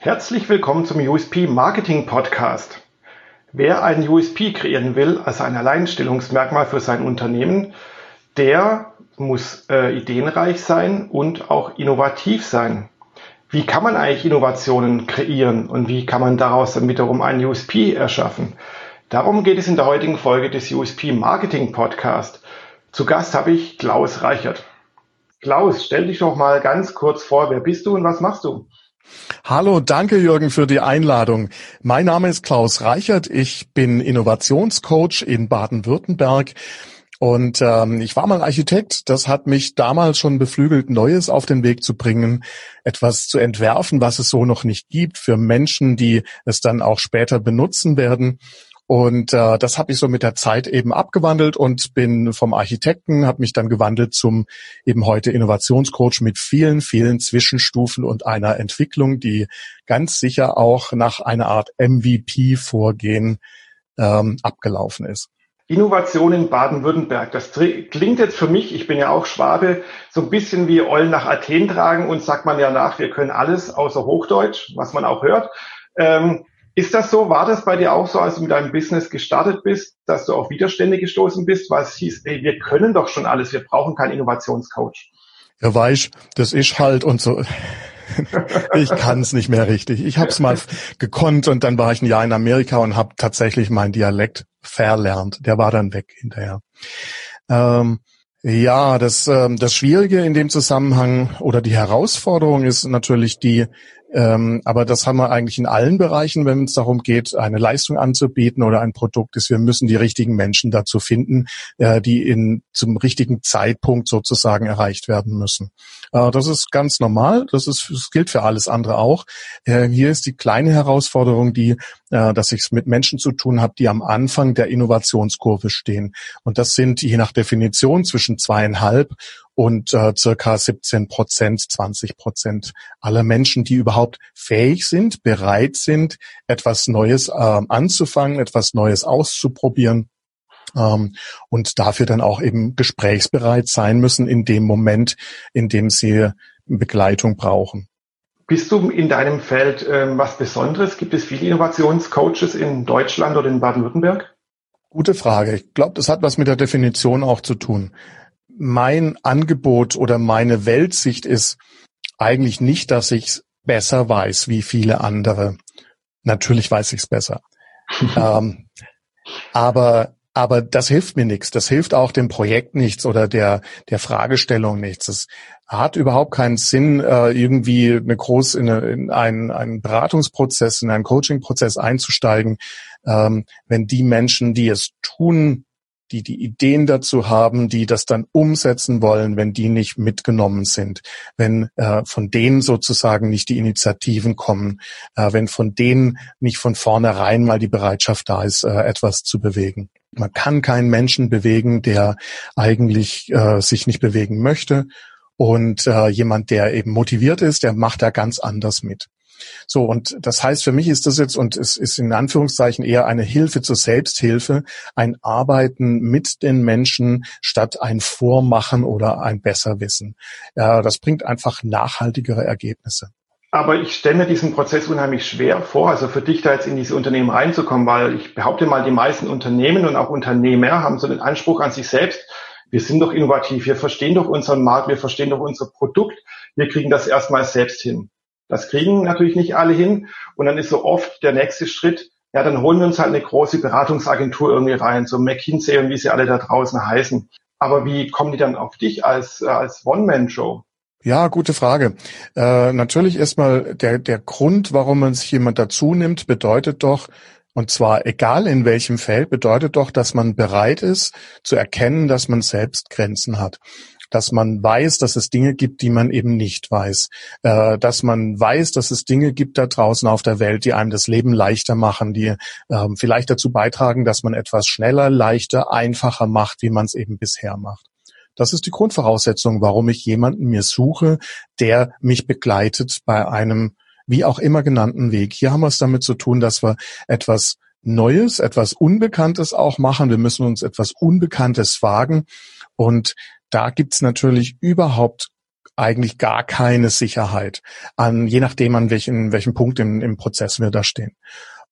Herzlich 0.00 0.48
willkommen 0.48 0.84
zum 0.84 1.00
USP 1.00 1.46
Marketing 1.46 2.06
Podcast. 2.06 2.80
Wer 3.52 3.82
einen 3.82 4.08
USP 4.08 4.52
kreieren 4.52 4.94
will, 4.94 5.20
also 5.24 5.44
ein 5.44 5.56
Alleinstellungsmerkmal 5.56 6.66
für 6.66 6.80
sein 6.80 7.02
Unternehmen, 7.02 7.74
der 8.36 8.92
muss 9.16 9.66
äh, 9.70 9.96
ideenreich 9.96 10.60
sein 10.60 11.08
und 11.10 11.50
auch 11.50 11.78
innovativ 11.78 12.44
sein. 12.44 12.88
Wie 13.48 13.64
kann 13.64 13.82
man 13.82 13.96
eigentlich 13.96 14.26
Innovationen 14.26 15.06
kreieren 15.06 15.68
und 15.68 15.88
wie 15.88 16.04
kann 16.04 16.20
man 16.20 16.36
daraus 16.36 16.74
dann 16.74 16.88
wiederum 16.88 17.22
einen 17.22 17.44
USP 17.44 17.94
erschaffen? 17.94 18.54
Darum 19.08 19.44
geht 19.44 19.58
es 19.58 19.68
in 19.68 19.76
der 19.76 19.86
heutigen 19.86 20.18
Folge 20.18 20.50
des 20.50 20.70
USP 20.72 21.12
Marketing 21.12 21.72
Podcast. 21.72 22.42
Zu 22.96 23.04
Gast 23.04 23.34
habe 23.34 23.50
ich 23.50 23.76
Klaus 23.76 24.22
Reichert. 24.22 24.64
Klaus, 25.42 25.84
stell 25.84 26.06
dich 26.06 26.20
doch 26.20 26.34
mal 26.34 26.62
ganz 26.62 26.94
kurz 26.94 27.22
vor, 27.22 27.50
wer 27.50 27.60
bist 27.60 27.84
du 27.84 27.94
und 27.94 28.04
was 28.04 28.22
machst 28.22 28.42
du? 28.44 28.68
Hallo, 29.44 29.80
danke 29.80 30.16
Jürgen 30.16 30.48
für 30.48 30.66
die 30.66 30.80
Einladung. 30.80 31.50
Mein 31.82 32.06
Name 32.06 32.30
ist 32.30 32.42
Klaus 32.42 32.80
Reichert. 32.80 33.26
Ich 33.26 33.70
bin 33.74 34.00
Innovationscoach 34.00 35.20
in 35.26 35.50
Baden-Württemberg. 35.50 36.54
Und 37.18 37.60
ähm, 37.60 38.00
ich 38.00 38.16
war 38.16 38.26
mal 38.26 38.40
Architekt. 38.40 39.10
Das 39.10 39.28
hat 39.28 39.46
mich 39.46 39.74
damals 39.74 40.16
schon 40.16 40.38
beflügelt, 40.38 40.88
Neues 40.88 41.28
auf 41.28 41.44
den 41.44 41.62
Weg 41.62 41.84
zu 41.84 41.98
bringen, 41.98 42.44
etwas 42.82 43.28
zu 43.28 43.36
entwerfen, 43.36 44.00
was 44.00 44.18
es 44.20 44.30
so 44.30 44.46
noch 44.46 44.64
nicht 44.64 44.88
gibt, 44.88 45.18
für 45.18 45.36
Menschen, 45.36 45.96
die 45.96 46.22
es 46.46 46.62
dann 46.62 46.80
auch 46.80 46.98
später 46.98 47.40
benutzen 47.40 47.98
werden. 47.98 48.38
Und 48.88 49.32
äh, 49.32 49.58
das 49.58 49.78
habe 49.78 49.92
ich 49.92 49.98
so 49.98 50.06
mit 50.06 50.22
der 50.22 50.36
Zeit 50.36 50.68
eben 50.68 50.92
abgewandelt 50.92 51.56
und 51.56 51.92
bin 51.94 52.32
vom 52.32 52.54
Architekten, 52.54 53.26
habe 53.26 53.40
mich 53.40 53.52
dann 53.52 53.68
gewandelt 53.68 54.14
zum 54.14 54.46
eben 54.84 55.04
heute 55.06 55.32
Innovationscoach 55.32 56.20
mit 56.20 56.38
vielen, 56.38 56.80
vielen 56.80 57.18
Zwischenstufen 57.18 58.04
und 58.04 58.26
einer 58.26 58.60
Entwicklung, 58.60 59.18
die 59.18 59.48
ganz 59.86 60.20
sicher 60.20 60.56
auch 60.56 60.92
nach 60.92 61.18
einer 61.18 61.46
Art 61.46 61.70
MVP-Vorgehen 61.78 63.38
ähm, 63.98 64.36
abgelaufen 64.42 65.06
ist. 65.06 65.30
Innovation 65.68 66.32
in 66.32 66.48
Baden-Württemberg. 66.48 67.32
Das 67.32 67.50
klingt 67.50 68.20
jetzt 68.20 68.36
für 68.36 68.46
mich, 68.46 68.72
ich 68.72 68.86
bin 68.86 68.98
ja 68.98 69.10
auch 69.10 69.26
Schwabe, 69.26 69.82
so 70.10 70.20
ein 70.20 70.30
bisschen 70.30 70.68
wie 70.68 70.80
Eulen 70.80 71.10
nach 71.10 71.26
Athen 71.26 71.66
tragen 71.66 72.08
und 72.08 72.22
sagt 72.22 72.46
man 72.46 72.60
ja 72.60 72.70
nach, 72.70 73.00
wir 73.00 73.10
können 73.10 73.32
alles 73.32 73.74
außer 73.74 74.04
Hochdeutsch, 74.04 74.74
was 74.76 74.92
man 74.92 75.04
auch 75.04 75.24
hört. 75.24 75.50
Ähm, 75.98 76.44
ist 76.76 76.92
das 76.92 77.10
so? 77.10 77.30
War 77.30 77.46
das 77.46 77.64
bei 77.64 77.76
dir 77.76 77.94
auch 77.94 78.06
so, 78.06 78.20
als 78.20 78.34
du 78.34 78.42
mit 78.42 78.50
deinem 78.50 78.70
Business 78.70 79.08
gestartet 79.08 79.62
bist, 79.64 79.96
dass 80.04 80.26
du 80.26 80.34
auf 80.34 80.50
Widerstände 80.50 80.98
gestoßen 80.98 81.46
bist, 81.46 81.70
weil 81.70 81.82
es 81.82 81.94
hieß, 81.94 82.26
ey, 82.26 82.42
wir 82.42 82.58
können 82.58 82.92
doch 82.92 83.08
schon 83.08 83.24
alles, 83.24 83.52
wir 83.54 83.64
brauchen 83.64 83.94
keinen 83.94 84.12
Innovationscoach? 84.12 85.10
Ja, 85.62 85.74
weiß, 85.74 86.10
das 86.34 86.52
ist 86.52 86.78
halt 86.78 87.02
und 87.02 87.22
so. 87.22 87.42
ich 88.74 88.90
kann 88.90 89.22
es 89.22 89.32
nicht 89.32 89.48
mehr 89.48 89.66
richtig. 89.68 90.04
Ich 90.04 90.18
habe 90.18 90.28
es 90.28 90.38
mal 90.38 90.58
gekonnt 90.98 91.48
und 91.48 91.64
dann 91.64 91.78
war 91.78 91.92
ich 91.92 92.02
ein 92.02 92.06
Jahr 92.06 92.22
in 92.22 92.32
Amerika 92.34 92.76
und 92.76 92.94
habe 92.94 93.14
tatsächlich 93.16 93.70
meinen 93.70 93.92
Dialekt 93.92 94.44
verlernt. 94.60 95.46
Der 95.46 95.56
war 95.56 95.70
dann 95.70 95.94
weg 95.94 96.12
hinterher. 96.20 96.60
Ähm, 97.48 98.00
ja, 98.42 98.98
das, 98.98 99.26
ähm, 99.28 99.56
das 99.56 99.74
Schwierige 99.74 100.22
in 100.24 100.34
dem 100.34 100.50
Zusammenhang 100.50 101.34
oder 101.40 101.62
die 101.62 101.74
Herausforderung 101.74 102.64
ist 102.64 102.84
natürlich 102.84 103.38
die, 103.38 103.66
ähm, 104.12 104.60
aber 104.64 104.84
das 104.84 105.06
haben 105.06 105.16
wir 105.16 105.30
eigentlich 105.30 105.58
in 105.58 105.66
allen 105.66 105.98
Bereichen, 105.98 106.44
wenn 106.46 106.64
es 106.64 106.74
darum 106.74 107.02
geht, 107.02 107.34
eine 107.34 107.58
Leistung 107.58 107.98
anzubieten 107.98 108.62
oder 108.62 108.80
ein 108.80 108.92
Produkt 108.92 109.36
ist. 109.36 109.50
Wir 109.50 109.58
müssen 109.58 109.88
die 109.88 109.96
richtigen 109.96 110.36
Menschen 110.36 110.70
dazu 110.70 111.00
finden, 111.00 111.46
äh, 111.78 112.00
die 112.00 112.26
in 112.26 112.62
zum 112.72 112.96
richtigen 112.96 113.42
Zeitpunkt 113.42 114.08
sozusagen 114.08 114.66
erreicht 114.66 115.08
werden 115.08 115.36
müssen. 115.36 115.70
Äh, 116.12 116.30
das 116.30 116.46
ist 116.46 116.70
ganz 116.70 117.00
normal. 117.00 117.46
Das 117.50 117.66
ist, 117.66 117.88
das 117.90 118.10
gilt 118.10 118.30
für 118.30 118.42
alles 118.42 118.68
andere 118.68 118.98
auch. 118.98 119.24
Äh, 119.64 119.88
hier 119.88 120.10
ist 120.10 120.26
die 120.26 120.34
kleine 120.34 120.72
Herausforderung, 120.72 121.52
die, 121.52 121.76
äh, 122.10 122.32
dass 122.32 122.52
ich 122.52 122.60
es 122.60 122.72
mit 122.72 122.86
Menschen 122.86 123.18
zu 123.18 123.32
tun 123.32 123.60
habe, 123.60 123.74
die 123.78 123.88
am 123.88 124.02
Anfang 124.02 124.54
der 124.54 124.68
Innovationskurve 124.68 125.68
stehen. 125.68 126.14
Und 126.44 126.58
das 126.58 126.74
sind 126.74 127.02
je 127.02 127.16
nach 127.16 127.32
Definition 127.32 128.04
zwischen 128.04 128.38
zweieinhalb 128.38 129.14
und 129.56 129.94
äh, 129.94 130.12
circa 130.14 130.56
17 130.56 131.08
Prozent, 131.08 131.60
20 131.60 132.16
Prozent 132.16 132.72
aller 133.00 133.22
Menschen, 133.22 133.64
die 133.64 133.74
überhaupt 133.74 134.18
fähig 134.34 134.86
sind, 134.86 135.22
bereit 135.22 135.76
sind, 135.76 136.18
etwas 136.46 136.86
Neues 136.86 137.28
äh, 137.28 137.32
anzufangen, 137.32 138.38
etwas 138.38 138.74
Neues 138.74 139.02
auszuprobieren 139.02 140.10
ähm, 140.76 141.16
und 141.48 141.78
dafür 141.78 142.04
dann 142.04 142.20
auch 142.20 142.42
eben 142.42 142.76
gesprächsbereit 142.76 143.66
sein 143.66 143.98
müssen 143.98 144.28
in 144.28 144.44
dem 144.44 144.64
Moment, 144.64 145.16
in 145.54 145.70
dem 145.70 145.88
sie 145.88 146.28
Begleitung 146.66 147.36
brauchen. 147.36 147.88
Bist 148.46 148.70
du 148.70 148.90
in 148.90 149.08
deinem 149.08 149.40
Feld 149.40 149.82
äh, 149.86 150.16
was 150.18 150.36
Besonderes? 150.36 150.98
Gibt 150.98 151.14
es 151.14 151.24
viele 151.24 151.46
Innovationscoaches 151.46 152.54
in 152.54 152.84
Deutschland 152.84 153.38
oder 153.38 153.48
in 153.48 153.60
Baden-Württemberg? 153.60 154.36
Gute 154.90 155.14
Frage. 155.14 155.56
Ich 155.56 155.74
glaube, 155.74 155.94
das 155.94 156.10
hat 156.10 156.22
was 156.22 156.36
mit 156.36 156.46
der 156.46 156.56
Definition 156.56 157.24
auch 157.24 157.40
zu 157.40 157.54
tun 157.54 157.92
mein 158.58 159.16
Angebot 159.22 159.96
oder 159.96 160.18
meine 160.18 160.66
Weltsicht 160.66 161.26
ist 161.26 161.58
eigentlich 162.18 162.60
nicht, 162.60 162.90
dass 162.90 163.10
ich 163.10 163.26
es 163.26 163.44
besser 163.64 164.08
weiß 164.08 164.48
wie 164.48 164.62
viele 164.62 165.00
andere. 165.00 165.56
Natürlich 166.22 166.70
weiß 166.70 166.92
ich 166.92 167.00
es 167.00 167.06
besser. 167.06 167.40
ähm, 168.16 168.68
aber 169.52 170.16
aber 170.36 170.60
das 170.60 170.88
hilft 170.88 171.16
mir 171.16 171.24
nichts. 171.24 171.50
Das 171.50 171.66
hilft 171.66 171.94
auch 171.94 172.12
dem 172.12 172.28
Projekt 172.28 172.74
nichts 172.74 173.06
oder 173.06 173.26
der, 173.26 173.62
der 173.88 173.98
Fragestellung 173.98 174.78
nichts. 174.78 175.08
Es 175.08 175.28
hat 175.66 175.96
überhaupt 175.96 176.30
keinen 176.30 176.58
Sinn, 176.58 177.00
äh, 177.00 177.30
irgendwie 177.30 177.92
eine 177.92 178.16
groß 178.16 178.54
in, 178.56 178.68
eine, 178.68 178.86
in 178.90 179.10
einen, 179.10 179.50
einen 179.50 179.80
Beratungsprozess, 179.80 180.82
in 180.82 180.90
einen 180.90 181.04
Coachingprozess 181.04 181.78
einzusteigen, 181.78 182.58
ähm, 183.06 183.46
wenn 183.66 183.86
die 183.86 184.02
Menschen, 184.02 184.52
die 184.52 184.68
es 184.68 184.90
tun, 185.00 185.64
die 186.12 186.22
die 186.22 186.42
Ideen 186.42 186.86
dazu 186.86 187.28
haben, 187.28 187.68
die 187.68 187.86
das 187.86 188.04
dann 188.04 188.26
umsetzen 188.32 189.02
wollen, 189.02 189.36
wenn 189.36 189.52
die 189.52 189.68
nicht 189.68 189.98
mitgenommen 189.98 190.64
sind, 190.64 191.00
wenn 191.36 191.68
äh, 191.76 192.02
von 192.04 192.30
denen 192.30 192.62
sozusagen 192.62 193.28
nicht 193.28 193.48
die 193.48 193.58
Initiativen 193.58 194.36
kommen, 194.36 194.80
äh, 195.16 195.32
wenn 195.32 195.48
von 195.48 195.74
denen 195.74 196.18
nicht 196.40 196.58
von 196.58 196.74
vornherein 196.74 197.44
mal 197.44 197.58
die 197.58 197.68
Bereitschaft 197.68 198.28
da 198.28 198.42
ist, 198.42 198.64
äh, 198.64 198.82
etwas 198.82 199.22
zu 199.22 199.40
bewegen. 199.40 199.90
Man 200.12 200.32
kann 200.32 200.62
keinen 200.62 200.88
Menschen 200.88 201.28
bewegen, 201.28 201.82
der 201.82 202.16
eigentlich 202.54 203.30
äh, 203.32 203.60
sich 203.60 203.86
nicht 203.86 204.00
bewegen 204.00 204.40
möchte. 204.40 204.86
Und 205.36 205.86
äh, 205.86 206.08
jemand, 206.08 206.48
der 206.50 206.72
eben 206.72 206.92
motiviert 206.92 207.42
ist, 207.42 207.62
der 207.62 207.74
macht 207.74 208.00
da 208.00 208.08
ganz 208.08 208.38
anders 208.38 208.82
mit. 208.82 209.08
So, 209.66 209.84
und 209.84 210.16
das 210.20 210.42
heißt, 210.42 210.64
für 210.64 210.72
mich 210.72 210.88
ist 210.88 211.06
das 211.06 211.18
jetzt, 211.18 211.36
und 211.36 211.56
es 211.56 211.76
ist 211.76 211.98
in 211.98 212.12
Anführungszeichen 212.12 212.84
eher 212.84 213.06
eine 213.06 213.22
Hilfe 213.22 213.62
zur 213.62 213.76
Selbsthilfe, 213.76 214.64
ein 214.94 215.16
Arbeiten 215.22 216.00
mit 216.00 216.42
den 216.42 216.62
Menschen 216.62 217.24
statt 217.40 217.82
ein 217.82 218.00
Vormachen 218.00 218.84
oder 218.84 219.20
ein 219.20 219.40
Besserwissen. 219.40 220.16
Ja, 220.54 220.82
das 220.82 220.98
bringt 220.98 221.24
einfach 221.24 221.62
nachhaltigere 221.62 222.44
Ergebnisse. 222.44 223.10
Aber 223.52 223.76
ich 223.76 223.94
stelle 223.94 224.16
mir 224.16 224.26
diesen 224.26 224.54
Prozess 224.54 224.88
unheimlich 224.88 225.26
schwer 225.26 225.62
vor, 225.62 225.88
also 225.88 226.08
für 226.08 226.20
dich 226.20 226.42
da 226.42 226.52
jetzt 226.52 226.66
in 226.66 226.76
diese 226.76 226.94
Unternehmen 226.94 227.30
reinzukommen, 227.30 227.86
weil 227.86 228.14
ich 228.16 228.34
behaupte 228.34 228.66
mal, 228.66 228.84
die 228.84 228.90
meisten 228.90 229.28
Unternehmen 229.28 229.86
und 229.86 229.96
auch 229.96 230.10
Unternehmer 230.10 230.82
haben 230.82 230.98
so 230.98 231.08
den 231.08 231.20
Anspruch 231.20 231.60
an 231.60 231.70
sich 231.70 231.88
selbst, 231.88 232.20
wir 232.70 232.80
sind 232.80 233.00
doch 233.00 233.12
innovativ, 233.12 233.66
wir 233.66 233.76
verstehen 233.76 234.14
doch 234.14 234.26
unseren 234.26 234.62
Markt, 234.62 234.88
wir 234.88 234.98
verstehen 234.98 235.30
doch 235.30 235.40
unser 235.40 235.70
Produkt, 235.70 236.18
wir 236.56 236.68
kriegen 236.68 236.90
das 236.90 237.06
erstmal 237.06 237.44
selbst 237.44 237.80
hin. 237.80 238.10
Das 238.48 238.68
kriegen 238.68 239.02
natürlich 239.02 239.36
nicht 239.36 239.56
alle 239.56 239.74
hin. 239.74 240.08
Und 240.36 240.46
dann 240.46 240.58
ist 240.58 240.68
so 240.68 240.84
oft 240.84 241.22
der 241.22 241.32
nächste 241.32 241.66
Schritt, 241.66 242.10
ja, 242.32 242.42
dann 242.42 242.60
holen 242.60 242.78
wir 242.78 242.86
uns 242.86 242.98
halt 242.98 243.08
eine 243.08 243.20
große 243.20 243.60
Beratungsagentur 243.60 244.52
irgendwie 244.52 244.74
rein, 244.74 245.06
so 245.06 245.18
McKinsey 245.18 245.78
und 245.78 245.88
wie 245.88 245.96
sie 245.96 246.10
alle 246.10 246.26
da 246.26 246.38
draußen 246.38 246.86
heißen. 246.86 247.30
Aber 247.58 247.86
wie 247.86 248.10
kommen 248.10 248.32
die 248.32 248.38
dann 248.38 248.56
auf 248.56 248.76
dich 248.76 249.04
als, 249.04 249.40
äh, 249.40 249.46
als 249.46 249.86
One-Man-Show? 249.86 250.62
Ja, 251.02 251.28
gute 251.28 251.54
Frage. 251.54 251.94
Äh, 252.34 252.72
natürlich 252.72 253.18
erstmal 253.18 253.74
der, 253.74 253.98
der 253.98 254.18
Grund, 254.18 254.72
warum 254.72 255.00
man 255.00 255.14
sich 255.14 255.30
jemand 255.30 255.58
dazu 255.58 255.94
nimmt, 255.94 256.26
bedeutet 256.26 256.82
doch, 256.82 257.08
und 257.54 257.70
zwar 257.70 258.04
egal 258.04 258.46
in 258.46 258.66
welchem 258.66 258.98
Feld, 258.98 259.30
bedeutet 259.30 259.76
doch, 259.76 259.90
dass 259.90 260.12
man 260.12 260.34
bereit 260.34 260.82
ist 260.82 261.14
zu 261.42 261.56
erkennen, 261.56 262.06
dass 262.08 262.28
man 262.28 262.42
selbst 262.42 262.90
Grenzen 262.90 263.40
hat 263.40 263.60
dass 264.10 264.32
man 264.32 264.62
weiß, 264.62 264.98
dass 264.98 265.16
es 265.16 265.30
Dinge 265.30 265.54
gibt, 265.54 265.82
die 265.82 265.90
man 265.90 266.10
eben 266.10 266.36
nicht 266.36 266.70
weiß, 266.70 267.08
äh, 267.42 267.78
dass 267.78 268.02
man 268.02 268.38
weiß, 268.38 268.72
dass 268.72 268.90
es 268.90 269.04
Dinge 269.04 269.32
gibt 269.32 269.58
da 269.58 269.66
draußen 269.66 270.08
auf 270.08 270.22
der 270.22 270.38
Welt, 270.38 270.64
die 270.64 270.72
einem 270.72 270.90
das 270.90 271.06
Leben 271.06 271.32
leichter 271.32 271.74
machen, 271.74 272.12
die 272.12 272.34
äh, 272.68 272.88
vielleicht 272.98 273.30
dazu 273.30 273.50
beitragen, 273.50 274.04
dass 274.04 274.22
man 274.22 274.34
etwas 274.34 274.66
schneller, 274.66 275.10
leichter, 275.10 275.72
einfacher 275.72 276.26
macht, 276.26 276.62
wie 276.62 276.70
man 276.70 276.86
es 276.86 276.94
eben 276.94 277.18
bisher 277.18 277.56
macht. 277.56 277.86
Das 278.36 278.52
ist 278.52 278.66
die 278.66 278.70
Grundvoraussetzung, 278.70 279.62
warum 279.62 279.88
ich 279.88 280.04
jemanden 280.04 280.46
mir 280.46 280.62
suche, 280.62 281.18
der 281.58 281.92
mich 282.00 282.26
begleitet 282.26 282.98
bei 283.06 283.26
einem 283.26 283.76
wie 284.06 284.24
auch 284.24 284.38
immer 284.38 284.62
genannten 284.62 285.10
Weg. 285.10 285.32
Hier 285.32 285.50
haben 285.50 285.60
wir 285.60 285.66
es 285.66 285.78
damit 285.78 286.04
zu 286.04 286.14
tun, 286.14 286.38
dass 286.38 286.62
wir 286.62 286.76
etwas 287.08 287.56
Neues, 287.82 288.38
etwas 288.38 288.72
Unbekanntes 288.72 289.52
auch 289.52 289.78
machen. 289.78 290.10
Wir 290.10 290.18
müssen 290.18 290.44
uns 290.44 290.62
etwas 290.62 290.92
Unbekanntes 290.98 291.82
wagen. 291.82 292.24
Und 292.76 293.14
da 293.50 293.70
gibt's 293.70 294.02
natürlich 294.02 294.56
überhaupt 294.60 295.28
eigentlich 295.76 296.18
gar 296.18 296.44
keine 296.44 296.90
Sicherheit, 296.90 297.60
an 297.96 298.26
je 298.26 298.40
nachdem 298.40 298.74
an 298.76 298.90
welchen 298.90 299.32
welchem 299.32 299.54
Punkt 299.54 299.78
im, 299.78 300.00
im 300.00 300.16
Prozess 300.16 300.58
wir 300.58 300.70
da 300.70 300.82
stehen. 300.82 301.16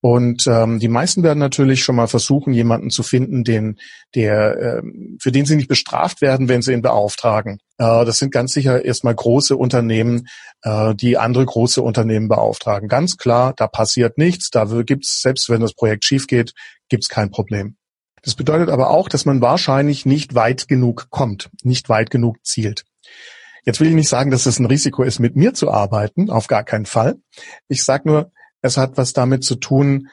Und 0.05 0.47
ähm, 0.47 0.81
die 0.81 0.89
meisten 0.89 1.23
werden 1.23 1.39
natürlich 1.39 1.83
schon 1.83 1.97
mal 1.97 2.09
versuchen, 2.09 2.53
jemanden 2.53 2.91
zu 2.91 3.03
finden, 3.03 3.43
den, 3.43 3.79
der, 4.15 4.59
äh, 4.59 4.83
für 5.19 5.33
den 5.33 5.47
sie 5.47 5.57
nicht 5.57 5.69
bestraft 5.69 6.21
werden, 6.21 6.47
wenn 6.47 6.61
sie 6.61 6.75
ihn 6.75 6.83
beauftragen. 6.83 7.55
Äh, 7.79 8.05
das 8.05 8.19
sind 8.19 8.31
ganz 8.31 8.53
sicher 8.53 8.85
erstmal 8.85 9.15
große 9.15 9.57
Unternehmen, 9.57 10.27
äh, 10.61 10.95
die 10.95 11.17
andere 11.17 11.47
große 11.47 11.81
Unternehmen 11.81 12.29
beauftragen. 12.29 12.87
Ganz 12.87 13.17
klar, 13.17 13.55
da 13.57 13.67
passiert 13.67 14.19
nichts. 14.19 14.51
Da 14.51 14.67
gibt's 14.83 15.23
selbst 15.23 15.49
wenn 15.49 15.63
das 15.63 15.73
Projekt 15.73 16.05
schief 16.05 16.27
geht, 16.27 16.53
gibt's 16.91 17.09
kein 17.09 17.31
Problem. 17.31 17.79
Das 18.25 18.35
bedeutet 18.35 18.71
aber 18.71 18.91
auch, 18.91 19.09
dass 19.09 19.27
man 19.27 19.41
wahrscheinlich 19.41 20.07
nicht 20.07 20.35
weit 20.35 20.67
genug 20.67 21.09
kommt, 21.11 21.51
nicht 21.63 21.89
weit 21.89 22.11
genug 22.11 22.45
zielt. 22.45 22.85
Jetzt 23.65 23.81
will 23.81 23.89
ich 23.89 23.95
nicht 23.95 24.09
sagen, 24.09 24.31
dass 24.31 24.47
es 24.47 24.59
ein 24.59 24.67
Risiko 24.67 25.03
ist, 25.03 25.21
mit 25.21 25.37
mir 25.37 25.55
zu 25.55 25.71
arbeiten, 25.71 26.31
auf 26.31 26.47
gar 26.47 26.65
keinen 26.65 26.87
Fall. 26.87 27.17
Ich 27.69 27.85
sage 27.85 28.09
nur, 28.09 28.33
es 28.61 28.77
hat 28.77 28.97
was 28.97 29.13
damit 29.13 29.45
zu 29.45 29.57
tun, 29.57 30.09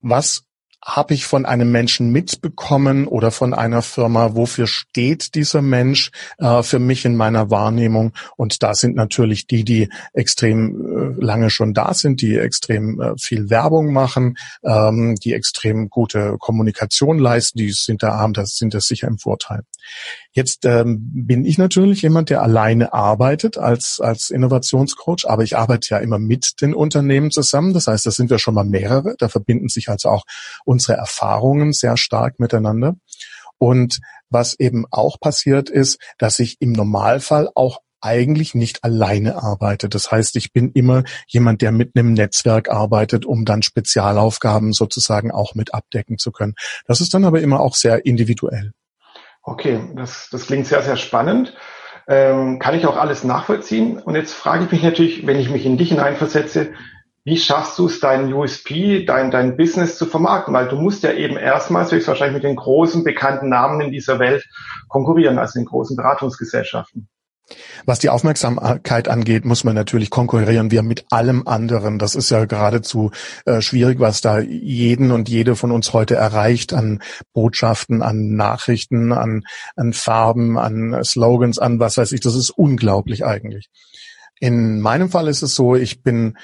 was 0.00 0.44
habe 0.86 1.14
ich 1.14 1.26
von 1.26 1.44
einem 1.44 1.72
Menschen 1.72 2.12
mitbekommen 2.12 3.08
oder 3.08 3.32
von 3.32 3.52
einer 3.52 3.82
Firma, 3.82 4.36
wofür 4.36 4.68
steht 4.68 5.34
dieser 5.34 5.60
Mensch 5.60 6.12
äh, 6.38 6.62
für 6.62 6.78
mich 6.78 7.04
in 7.04 7.16
meiner 7.16 7.50
Wahrnehmung? 7.50 8.12
Und 8.36 8.62
da 8.62 8.72
sind 8.72 8.94
natürlich 8.94 9.48
die, 9.48 9.64
die 9.64 9.88
extrem 10.12 11.16
äh, 11.18 11.24
lange 11.24 11.50
schon 11.50 11.74
da 11.74 11.92
sind, 11.92 12.22
die 12.22 12.36
extrem 12.36 13.00
äh, 13.00 13.14
viel 13.18 13.50
Werbung 13.50 13.92
machen, 13.92 14.38
ähm, 14.62 15.16
die 15.16 15.34
extrem 15.34 15.90
gute 15.90 16.36
Kommunikation 16.38 17.18
leisten, 17.18 17.58
die 17.58 17.72
sind 17.72 18.04
da, 18.04 18.26
das 18.28 18.56
sind 18.56 18.72
das 18.72 18.84
sicher 18.84 19.08
im 19.08 19.18
Vorteil. 19.18 19.62
Jetzt 20.32 20.66
ähm, 20.66 20.98
bin 21.14 21.44
ich 21.44 21.58
natürlich 21.58 22.02
jemand, 22.02 22.30
der 22.30 22.42
alleine 22.42 22.92
arbeitet 22.92 23.56
als, 23.56 24.00
als 24.00 24.30
Innovationscoach, 24.30 25.24
aber 25.26 25.42
ich 25.42 25.56
arbeite 25.56 25.88
ja 25.90 25.98
immer 25.98 26.18
mit 26.18 26.60
den 26.60 26.74
Unternehmen 26.74 27.30
zusammen. 27.30 27.72
Das 27.72 27.86
heißt, 27.86 28.04
da 28.04 28.10
sind 28.10 28.28
wir 28.28 28.38
schon 28.38 28.54
mal 28.54 28.64
mehrere. 28.64 29.14
Da 29.18 29.28
verbinden 29.28 29.68
sich 29.68 29.88
also 29.88 30.10
auch 30.10 30.24
unsere 30.76 30.98
Erfahrungen 30.98 31.72
sehr 31.72 31.96
stark 31.96 32.38
miteinander. 32.38 32.96
Und 33.56 34.00
was 34.28 34.60
eben 34.60 34.84
auch 34.90 35.18
passiert 35.18 35.70
ist, 35.70 35.98
dass 36.18 36.38
ich 36.38 36.60
im 36.60 36.72
Normalfall 36.72 37.48
auch 37.54 37.78
eigentlich 38.02 38.54
nicht 38.54 38.84
alleine 38.84 39.42
arbeite. 39.42 39.88
Das 39.88 40.12
heißt, 40.12 40.36
ich 40.36 40.52
bin 40.52 40.70
immer 40.72 41.04
jemand, 41.26 41.62
der 41.62 41.72
mit 41.72 41.92
einem 41.96 42.12
Netzwerk 42.12 42.68
arbeitet, 42.68 43.24
um 43.24 43.46
dann 43.46 43.62
Spezialaufgaben 43.62 44.74
sozusagen 44.74 45.30
auch 45.30 45.54
mit 45.54 45.72
abdecken 45.72 46.18
zu 46.18 46.30
können. 46.30 46.54
Das 46.86 47.00
ist 47.00 47.14
dann 47.14 47.24
aber 47.24 47.40
immer 47.40 47.60
auch 47.60 47.74
sehr 47.74 48.04
individuell. 48.04 48.72
Okay, 49.42 49.80
das, 49.96 50.28
das 50.30 50.46
klingt 50.46 50.66
sehr, 50.66 50.82
sehr 50.82 50.98
spannend. 50.98 51.54
Ähm, 52.06 52.58
kann 52.58 52.74
ich 52.74 52.86
auch 52.86 52.98
alles 52.98 53.24
nachvollziehen? 53.24 53.98
Und 53.98 54.14
jetzt 54.14 54.34
frage 54.34 54.66
ich 54.66 54.72
mich 54.72 54.82
natürlich, 54.82 55.26
wenn 55.26 55.40
ich 55.40 55.48
mich 55.48 55.64
in 55.64 55.78
dich 55.78 55.88
hineinversetze, 55.88 56.74
wie 57.26 57.36
schaffst 57.36 57.76
du 57.80 57.86
es, 57.86 57.98
dein 57.98 58.32
USP, 58.32 59.04
dein, 59.04 59.32
dein 59.32 59.56
Business 59.56 59.98
zu 59.98 60.06
vermarkten? 60.06 60.54
Weil 60.54 60.68
du 60.68 60.76
musst 60.76 61.02
ja 61.02 61.12
eben 61.12 61.36
erstmals 61.36 61.90
höchstwahrscheinlich 61.90 62.34
mit 62.34 62.44
den 62.44 62.54
großen 62.54 63.02
bekannten 63.02 63.48
Namen 63.48 63.80
in 63.80 63.90
dieser 63.90 64.20
Welt 64.20 64.46
konkurrieren, 64.86 65.36
also 65.36 65.58
den 65.58 65.66
großen 65.66 65.96
Beratungsgesellschaften. 65.96 67.08
Was 67.84 67.98
die 67.98 68.10
Aufmerksamkeit 68.10 69.08
angeht, 69.08 69.44
muss 69.44 69.64
man 69.64 69.74
natürlich 69.74 70.10
konkurrieren 70.10 70.70
wir 70.70 70.84
mit 70.84 71.06
allem 71.10 71.48
anderen. 71.48 71.98
Das 71.98 72.14
ist 72.14 72.30
ja 72.30 72.44
geradezu 72.44 73.10
äh, 73.44 73.60
schwierig, 73.60 73.98
was 73.98 74.20
da 74.20 74.38
jeden 74.38 75.10
und 75.10 75.28
jede 75.28 75.56
von 75.56 75.72
uns 75.72 75.92
heute 75.92 76.14
erreicht 76.14 76.72
an 76.72 77.02
Botschaften, 77.32 78.02
an 78.02 78.36
Nachrichten, 78.36 79.12
an, 79.12 79.42
an 79.74 79.92
Farben, 79.92 80.58
an 80.58 81.02
Slogans, 81.02 81.58
an 81.58 81.80
was 81.80 81.96
weiß 81.96 82.12
ich. 82.12 82.20
Das 82.20 82.36
ist 82.36 82.50
unglaublich 82.50 83.24
eigentlich. 83.24 83.68
In 84.38 84.80
meinem 84.80 85.10
Fall 85.10 85.26
ist 85.26 85.42
es 85.42 85.56
so, 85.56 85.74
ich 85.74 86.02
bin 86.02 86.36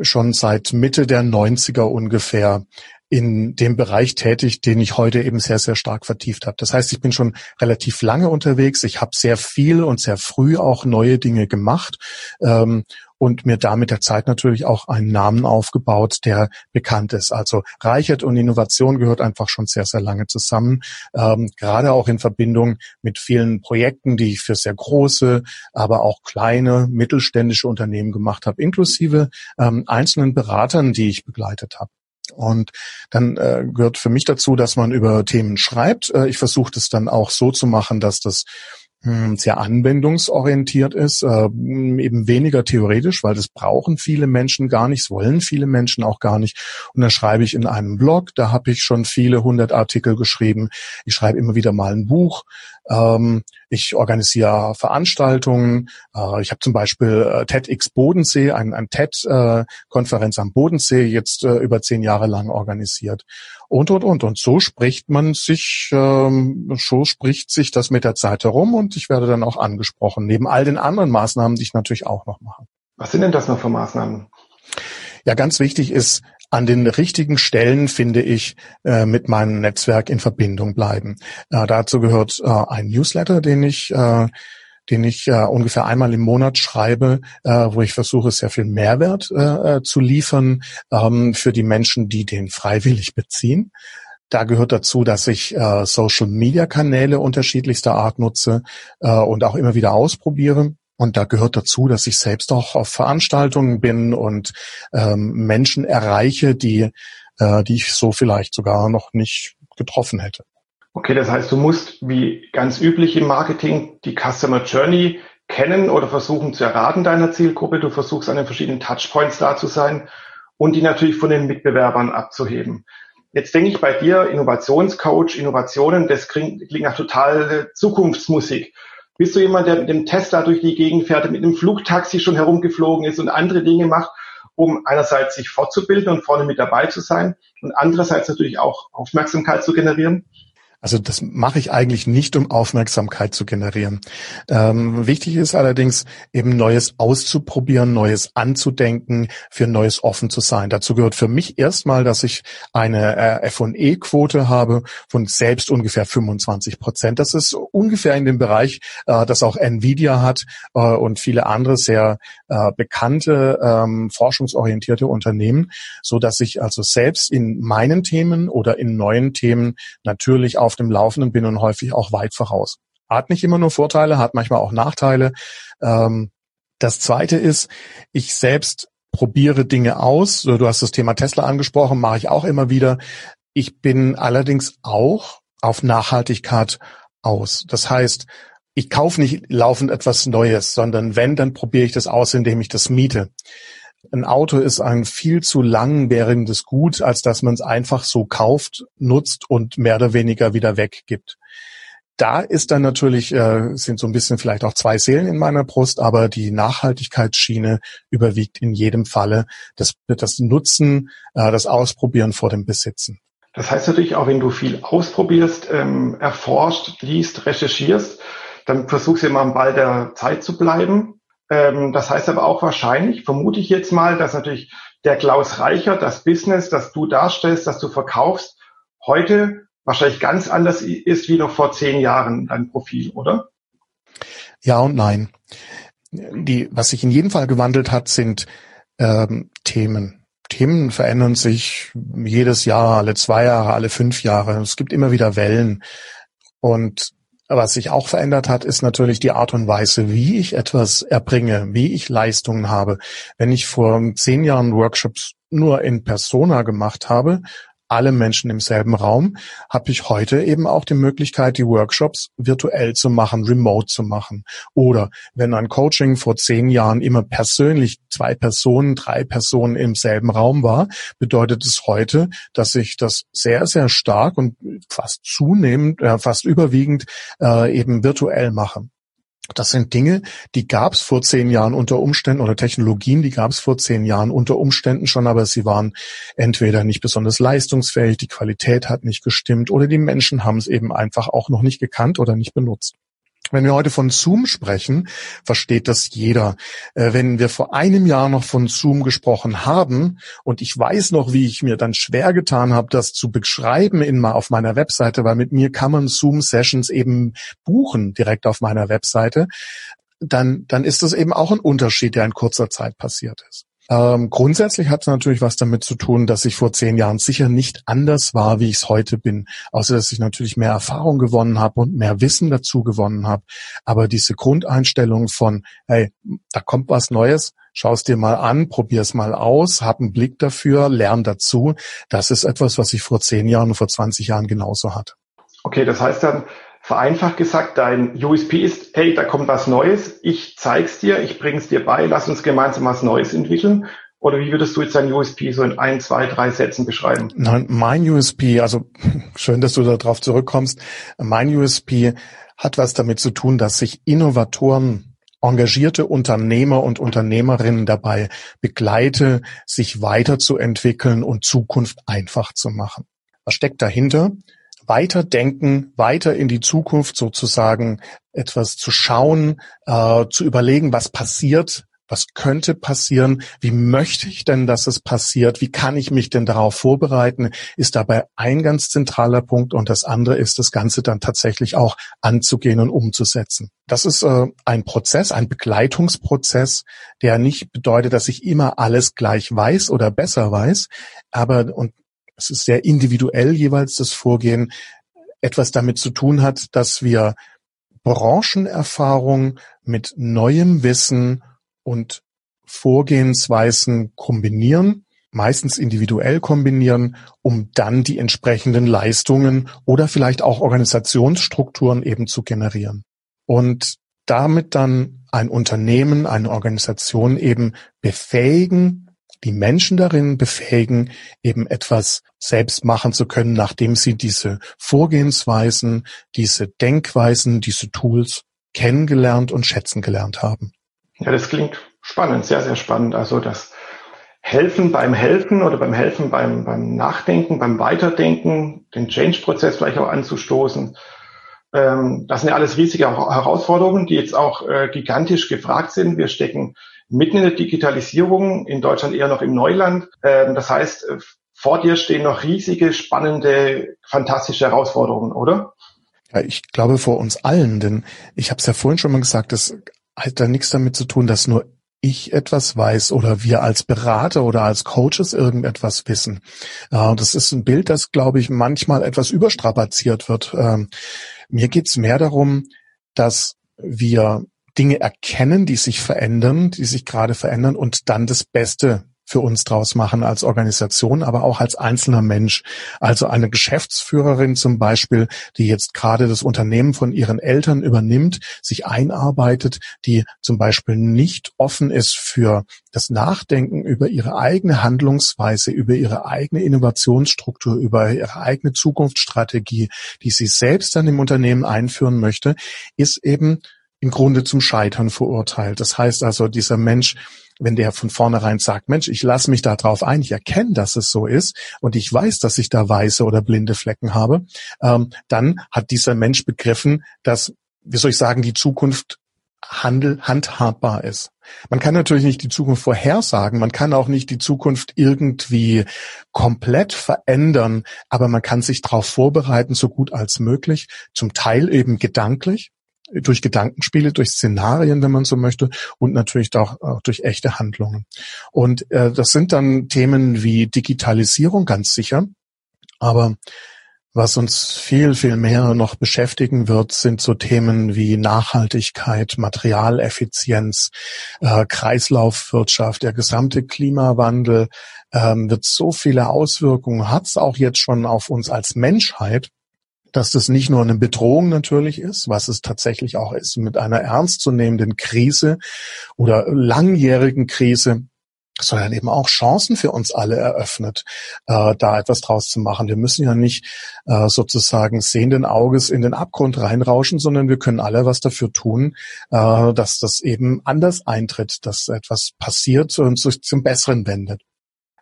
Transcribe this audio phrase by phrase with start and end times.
[0.00, 2.64] schon seit Mitte der 90er ungefähr
[3.10, 6.56] in dem Bereich tätig, den ich heute eben sehr, sehr stark vertieft habe.
[6.58, 8.82] Das heißt, ich bin schon relativ lange unterwegs.
[8.82, 11.96] Ich habe sehr viel und sehr früh auch neue Dinge gemacht
[12.40, 12.84] ähm,
[13.24, 17.32] und mir da mit der Zeit natürlich auch einen Namen aufgebaut, der bekannt ist.
[17.32, 20.82] Also Reichert und Innovation gehört einfach schon sehr, sehr lange zusammen.
[21.14, 25.42] Ähm, gerade auch in Verbindung mit vielen Projekten, die ich für sehr große,
[25.72, 31.90] aber auch kleine, mittelständische Unternehmen gemacht habe, inklusive ähm, einzelnen Beratern, die ich begleitet habe.
[32.34, 32.72] Und
[33.10, 36.10] dann äh, gehört für mich dazu, dass man über Themen schreibt.
[36.14, 38.44] Äh, ich versuche das dann auch so zu machen, dass das
[39.36, 45.10] sehr anwendungsorientiert ist, äh, eben weniger theoretisch, weil das brauchen viele Menschen gar nicht, das
[45.10, 46.88] wollen viele Menschen auch gar nicht.
[46.94, 50.68] Und dann schreibe ich in einem Blog, da habe ich schon viele hundert Artikel geschrieben.
[51.04, 52.44] Ich schreibe immer wieder mal ein Buch.
[52.88, 55.88] Ähm, ich organisiere Veranstaltungen.
[56.14, 61.56] Äh, ich habe zum Beispiel äh, TEDx Bodensee, ein, ein TED-Konferenz am Bodensee jetzt äh,
[61.56, 63.24] über zehn Jahre lang organisiert.
[63.68, 64.24] Und, und, und.
[64.24, 68.96] Und so spricht man sich, ähm, so spricht sich das mit der Zeit herum und
[68.96, 72.40] ich werde dann auch angesprochen, neben all den anderen Maßnahmen, die ich natürlich auch noch
[72.40, 72.64] mache.
[72.96, 74.28] Was sind denn das noch für Maßnahmen?
[75.26, 80.20] Ja, ganz wichtig ist, an den richtigen Stellen, finde ich, äh, mit meinem Netzwerk in
[80.20, 81.16] Verbindung bleiben.
[81.50, 84.28] Äh, dazu gehört äh, ein Newsletter, den ich äh,
[84.90, 89.30] den ich äh, ungefähr einmal im Monat schreibe, äh, wo ich versuche, sehr viel Mehrwert
[89.34, 93.72] äh, äh zu liefern ähm, für die Menschen, die den freiwillig beziehen.
[94.28, 98.62] Da gehört dazu, dass ich äh, Social-Media-Kanäle unterschiedlichster Art nutze
[99.00, 100.74] äh, und auch immer wieder ausprobiere.
[100.96, 104.52] Und da gehört dazu, dass ich selbst auch auf Veranstaltungen bin und
[104.92, 106.90] ähm, Menschen erreiche, die,
[107.38, 110.44] äh, die ich so vielleicht sogar noch nicht getroffen hätte.
[110.92, 116.06] Okay, das heißt, du musst wie ganz üblich im Marketing die Customer Journey kennen oder
[116.08, 117.80] versuchen zu erraten deiner Zielgruppe.
[117.80, 120.08] Du versuchst an den verschiedenen Touchpoints da zu sein
[120.56, 122.84] und die natürlich von den Mitbewerbern abzuheben.
[123.32, 128.72] Jetzt denke ich bei dir, Innovationscoach, Innovationen, das klingt, klingt nach total Zukunftsmusik.
[129.16, 132.34] Bist du jemand, der mit dem Tesla durch die Gegend fährt, mit einem Flugtaxi schon
[132.34, 134.10] herumgeflogen ist und andere Dinge macht,
[134.56, 139.62] um einerseits sich fortzubilden und vorne mit dabei zu sein und andererseits natürlich auch Aufmerksamkeit
[139.62, 140.24] zu generieren?
[140.84, 144.02] Also das mache ich eigentlich nicht, um Aufmerksamkeit zu generieren.
[144.50, 150.68] Ähm, wichtig ist allerdings eben Neues auszuprobieren, Neues anzudenken, für Neues offen zu sein.
[150.68, 152.42] Dazu gehört für mich erstmal, dass ich
[152.74, 157.18] eine äh, F&E-Quote habe von selbst ungefähr 25 Prozent.
[157.18, 161.78] Das ist ungefähr in dem Bereich, äh, das auch Nvidia hat äh, und viele andere
[161.78, 165.70] sehr äh, bekannte ähm, forschungsorientierte Unternehmen,
[166.02, 170.90] so dass ich also selbst in meinen Themen oder in neuen Themen natürlich auf dem
[170.90, 172.78] Laufenden bin und häufig auch weit voraus.
[173.08, 175.32] Hat nicht immer nur Vorteile, hat manchmal auch Nachteile.
[175.82, 176.30] Ähm,
[176.78, 177.68] das zweite ist,
[178.12, 180.42] ich selbst probiere Dinge aus.
[180.42, 182.98] Du hast das Thema Tesla angesprochen, mache ich auch immer wieder.
[183.52, 186.78] Ich bin allerdings auch auf Nachhaltigkeit
[187.22, 187.64] aus.
[187.68, 188.26] Das heißt,
[188.74, 192.68] ich kaufe nicht laufend etwas Neues, sondern wenn, dann probiere ich das aus, indem ich
[192.68, 193.30] das miete.
[194.12, 198.84] Ein Auto ist ein viel zu langwährendes Gut, als dass man es einfach so kauft,
[198.98, 201.36] nutzt und mehr oder weniger wieder weggibt.
[202.16, 205.64] Da ist dann natürlich, äh, sind so ein bisschen vielleicht auch zwei Seelen in meiner
[205.64, 212.50] Brust, aber die Nachhaltigkeitsschiene überwiegt in jedem Falle das, das Nutzen, äh, das Ausprobieren vor
[212.50, 213.18] dem Besitzen.
[213.52, 218.20] Das heißt natürlich auch, wenn du viel ausprobierst, ähm, erforscht, liest, recherchierst,
[218.66, 221.20] dann versuchst du immer am Ball der Zeit zu bleiben.
[221.50, 224.72] Ähm, das heißt aber auch wahrscheinlich, vermute ich jetzt mal, dass natürlich
[225.04, 228.58] der Klaus Reicher, das Business, das du darstellst, das du verkaufst,
[229.04, 233.48] heute wahrscheinlich ganz anders ist wie noch vor zehn Jahren dein Profil, oder?
[234.62, 235.28] Ja und nein.
[236.10, 238.46] Die, was sich in jedem Fall gewandelt hat, sind
[238.98, 240.24] ähm, Themen.
[240.48, 244.60] Themen verändern sich jedes Jahr, alle zwei Jahre, alle fünf Jahre.
[244.60, 245.82] Es gibt immer wieder Wellen.
[246.60, 247.10] Und
[247.56, 251.68] was sich auch verändert hat, ist natürlich die Art und Weise, wie ich etwas erbringe,
[251.72, 252.98] wie ich Leistungen habe.
[253.38, 257.40] Wenn ich vor zehn Jahren Workshops nur in Persona gemacht habe,
[257.94, 259.36] alle Menschen im selben Raum,
[259.70, 264.44] habe ich heute eben auch die Möglichkeit, die Workshops virtuell zu machen, remote zu machen.
[264.74, 270.30] Oder wenn ein Coaching vor zehn Jahren immer persönlich zwei Personen, drei Personen im selben
[270.30, 270.88] Raum war,
[271.20, 274.56] bedeutet es heute, dass ich das sehr, sehr stark und
[274.88, 277.04] fast zunehmend, äh, fast überwiegend
[277.40, 278.88] äh, eben virtuell mache.
[279.52, 280.22] Das sind Dinge,
[280.54, 284.04] die gab es vor zehn Jahren unter Umständen oder Technologien, die gab es vor zehn
[284.06, 285.92] Jahren unter Umständen schon, aber sie waren
[286.36, 290.92] entweder nicht besonders leistungsfähig, die Qualität hat nicht gestimmt oder die Menschen haben es eben
[290.92, 292.94] einfach auch noch nicht gekannt oder nicht benutzt.
[293.50, 295.08] Wenn wir heute von Zoom sprechen,
[295.44, 296.56] versteht das jeder.
[296.94, 301.32] Äh, wenn wir vor einem Jahr noch von Zoom gesprochen haben und ich weiß noch,
[301.32, 305.34] wie ich mir dann schwer getan habe, das zu beschreiben in auf meiner Webseite, weil
[305.34, 307.34] mit mir kann man Zoom Sessions eben
[307.64, 309.46] buchen direkt auf meiner Webseite,
[310.20, 313.66] dann, dann ist das eben auch ein Unterschied, der in kurzer Zeit passiert ist.
[313.90, 317.48] Ähm, grundsätzlich hat es natürlich was damit zu tun, dass ich vor zehn Jahren sicher
[317.48, 319.46] nicht anders war, wie ich es heute bin.
[319.72, 323.42] Außer dass ich natürlich mehr Erfahrung gewonnen habe und mehr Wissen dazu gewonnen habe.
[323.84, 326.12] Aber diese Grundeinstellung von, hey,
[326.52, 330.12] da kommt was Neues, schau es dir mal an, probier es mal aus, hab einen
[330.12, 331.74] Blick dafür, lern dazu.
[332.08, 335.14] Das ist etwas, was ich vor zehn Jahren und vor 20 Jahren genauso hatte.
[335.62, 336.44] Okay, das heißt dann,
[336.84, 341.68] vereinfacht gesagt, dein USP ist, hey, da kommt was Neues, ich zeig's dir, ich bring's
[341.68, 343.86] dir bei, lass uns gemeinsam was Neues entwickeln.
[344.18, 347.28] Oder wie würdest du jetzt dein USP so in ein, zwei, drei Sätzen beschreiben?
[347.36, 348.90] Nein, mein USP, also
[349.36, 350.78] schön, dass du darauf zurückkommst.
[351.16, 352.12] Mein USP
[352.58, 358.28] hat was damit zu tun, dass sich Innovatoren engagierte Unternehmer und Unternehmerinnen dabei
[358.60, 363.06] begleite, sich weiterzuentwickeln und Zukunft einfach zu machen.
[363.46, 364.32] Was steckt dahinter?
[364.86, 368.00] Weiter denken, weiter in die Zukunft sozusagen
[368.32, 374.66] etwas zu schauen, äh, zu überlegen, was passiert, was könnte passieren, wie möchte ich denn,
[374.66, 379.40] dass es passiert, wie kann ich mich denn darauf vorbereiten, ist dabei ein ganz zentraler
[379.40, 383.70] Punkt und das andere ist, das Ganze dann tatsächlich auch anzugehen und umzusetzen.
[383.86, 386.84] Das ist äh, ein Prozess, ein Begleitungsprozess,
[387.22, 390.88] der nicht bedeutet, dass ich immer alles gleich weiß oder besser weiß,
[391.30, 391.92] aber und
[392.36, 394.72] es ist sehr individuell jeweils das Vorgehen,
[395.40, 397.34] etwas damit zu tun hat, dass wir
[398.02, 401.42] Branchenerfahrung mit neuem Wissen
[401.82, 402.22] und
[402.66, 412.26] Vorgehensweisen kombinieren, meistens individuell kombinieren, um dann die entsprechenden Leistungen oder vielleicht auch Organisationsstrukturen eben
[412.26, 413.04] zu generieren.
[413.46, 419.03] Und damit dann ein Unternehmen, eine Organisation eben befähigen,
[419.44, 421.10] die Menschen darin befähigen,
[421.42, 429.52] eben etwas selbst machen zu können, nachdem sie diese Vorgehensweisen, diese Denkweisen, diese Tools kennengelernt
[429.52, 430.72] und schätzen gelernt haben.
[431.18, 433.14] Ja, das klingt spannend, sehr, sehr spannend.
[433.14, 433.72] Also das
[434.40, 440.08] helfen beim Helfen oder beim Helfen beim, beim Nachdenken, beim Weiterdenken, den Change-Prozess vielleicht auch
[440.08, 440.96] anzustoßen.
[441.72, 446.18] Ähm, das sind ja alles riesige Herausforderungen, die jetzt auch äh, gigantisch gefragt sind.
[446.18, 446.74] Wir stecken
[447.08, 450.08] mitten in der Digitalisierung, in Deutschland eher noch im Neuland.
[450.22, 451.18] Ähm, das heißt, äh,
[451.54, 455.74] vor dir stehen noch riesige, spannende, fantastische Herausforderungen, oder?
[456.32, 459.52] Ja, ich glaube vor uns allen, denn ich habe es ja vorhin schon mal gesagt,
[459.52, 459.76] das
[460.16, 461.66] hat da nichts damit zu tun, dass nur
[462.00, 466.40] ich etwas weiß oder wir als Berater oder als Coaches irgendetwas wissen.
[466.90, 470.54] Das ist ein Bild, das, glaube ich, manchmal etwas überstrapaziert wird.
[470.54, 470.90] Ähm,
[471.48, 472.64] mir geht's mehr darum,
[473.14, 474.44] dass wir
[474.78, 479.64] Dinge erkennen, die sich verändern, die sich gerade verändern und dann das Beste für uns
[479.64, 482.62] draus machen als Organisation, aber auch als einzelner Mensch.
[483.00, 488.86] Also eine Geschäftsführerin zum Beispiel, die jetzt gerade das Unternehmen von ihren Eltern übernimmt, sich
[488.86, 495.94] einarbeitet, die zum Beispiel nicht offen ist für das Nachdenken über ihre eigene Handlungsweise, über
[495.94, 499.88] ihre eigene Innovationsstruktur, über ihre eigene Zukunftsstrategie,
[500.22, 502.56] die sie selbst dann im Unternehmen einführen möchte,
[502.96, 503.60] ist eben
[504.04, 505.80] im Grunde zum Scheitern verurteilt.
[505.80, 507.16] Das heißt also, dieser Mensch
[507.60, 510.96] wenn der von vornherein sagt, Mensch, ich lasse mich da drauf ein, ich erkenne, dass
[510.96, 514.44] es so ist und ich weiß, dass ich da weiße oder blinde Flecken habe,
[514.82, 519.20] ähm, dann hat dieser Mensch begriffen, dass, wie soll ich sagen, die Zukunft
[519.64, 521.30] Handel handhabbar ist.
[521.70, 525.84] Man kann natürlich nicht die Zukunft vorhersagen, man kann auch nicht die Zukunft irgendwie
[526.32, 531.98] komplett verändern, aber man kann sich darauf vorbereiten, so gut als möglich, zum Teil eben
[531.98, 532.72] gedanklich,
[533.22, 538.06] durch Gedankenspiele, durch Szenarien, wenn man so möchte, und natürlich auch, auch durch echte Handlungen.
[538.52, 542.26] Und äh, das sind dann Themen wie Digitalisierung ganz sicher,
[542.98, 543.36] aber
[544.16, 550.90] was uns viel, viel mehr noch beschäftigen wird, sind so Themen wie Nachhaltigkeit, Materialeffizienz,
[551.40, 554.68] äh, Kreislaufwirtschaft, der gesamte Klimawandel
[555.12, 559.48] ähm, wird so viele Auswirkungen, hat es auch jetzt schon auf uns als Menschheit,
[560.14, 563.98] dass das nicht nur eine Bedrohung natürlich ist, was es tatsächlich auch ist, mit einer
[563.98, 565.58] ernstzunehmenden Krise
[566.16, 568.02] oder langjährigen Krise,
[568.60, 571.02] sondern eben auch Chancen für uns alle eröffnet,
[571.46, 572.86] äh, da etwas draus zu machen.
[572.86, 573.66] Wir müssen ja nicht
[574.06, 578.94] äh, sozusagen sehenden Auges in den Abgrund reinrauschen, sondern wir können alle was dafür tun,
[579.32, 584.42] äh, dass das eben anders eintritt, dass etwas passiert und sich zum Besseren wendet.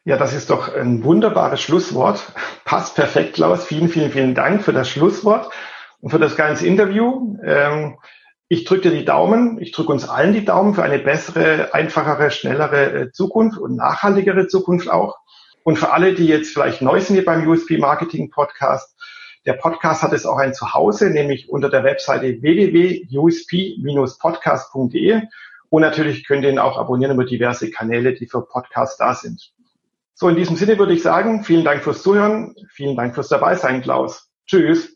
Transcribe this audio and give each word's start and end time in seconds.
Ja, 0.05 0.17
das 0.17 0.35
ist 0.35 0.51
doch 0.51 0.75
ein 0.75 1.05
wunderbares 1.05 1.61
Schlusswort. 1.61 2.33
Passt 2.65 2.97
perfekt, 2.97 3.35
Klaus. 3.35 3.65
Vielen, 3.65 3.89
vielen, 3.89 4.11
vielen 4.11 4.35
Dank 4.35 4.63
für 4.63 4.73
das 4.73 4.89
Schlusswort 4.89 5.49
und 6.01 6.11
für 6.11 6.19
das 6.19 6.35
ganze 6.35 6.67
Interview. 6.67 7.37
Ähm, 7.45 7.99
ich 8.49 8.65
drücke 8.65 8.91
dir 8.91 8.99
die 8.99 9.05
Daumen. 9.05 9.61
Ich 9.61 9.71
drücke 9.71 9.93
uns 9.93 10.09
allen 10.09 10.33
die 10.33 10.45
Daumen 10.45 10.75
für 10.75 10.83
eine 10.83 10.99
bessere, 10.99 11.73
einfachere, 11.73 12.33
schnellere 12.33 12.93
äh, 12.93 13.13
Zukunft 13.13 13.59
und 13.59 13.77
nachhaltigere 13.77 14.49
Zukunft 14.49 14.91
auch. 14.91 15.19
Und 15.63 15.79
für 15.79 15.93
alle, 15.93 16.15
die 16.15 16.27
jetzt 16.27 16.53
vielleicht 16.53 16.83
neu 16.83 16.99
sind 17.01 17.15
hier 17.15 17.25
beim 17.25 17.47
USP 17.47 17.79
Marketing 17.79 18.31
Podcast, 18.31 18.97
der 19.47 19.53
Podcast 19.55 20.03
hat 20.03 20.13
es 20.13 20.27
auch 20.27 20.39
ein 20.39 20.55
Zuhause, 20.55 21.11
nämlich 21.11 21.49
unter 21.49 21.69
der 21.69 21.85
Webseite 21.85 22.43
www.usp-podcast.de. 22.43 25.23
Und 25.69 25.83
natürlich 25.83 26.27
könnt 26.27 26.43
ihr 26.45 26.51
ihn 26.51 26.59
auch 26.59 26.77
abonnieren 26.77 27.15
über 27.15 27.25
diverse 27.25 27.71
Kanäle, 27.71 28.15
die 28.15 28.27
für 28.27 28.43
Podcasts 28.43 28.97
da 28.99 29.15
sind. 29.15 29.53
So, 30.15 30.29
in 30.29 30.37
diesem 30.37 30.57
Sinne 30.57 30.79
würde 30.79 30.93
ich 30.93 31.03
sagen, 31.03 31.43
vielen 31.43 31.65
Dank 31.65 31.83
fürs 31.83 32.03
Zuhören, 32.03 32.55
vielen 32.71 32.97
Dank 32.97 33.15
fürs 33.15 33.29
Dabeisein, 33.29 33.83
Klaus. 33.83 34.31
Tschüss. 34.47 34.92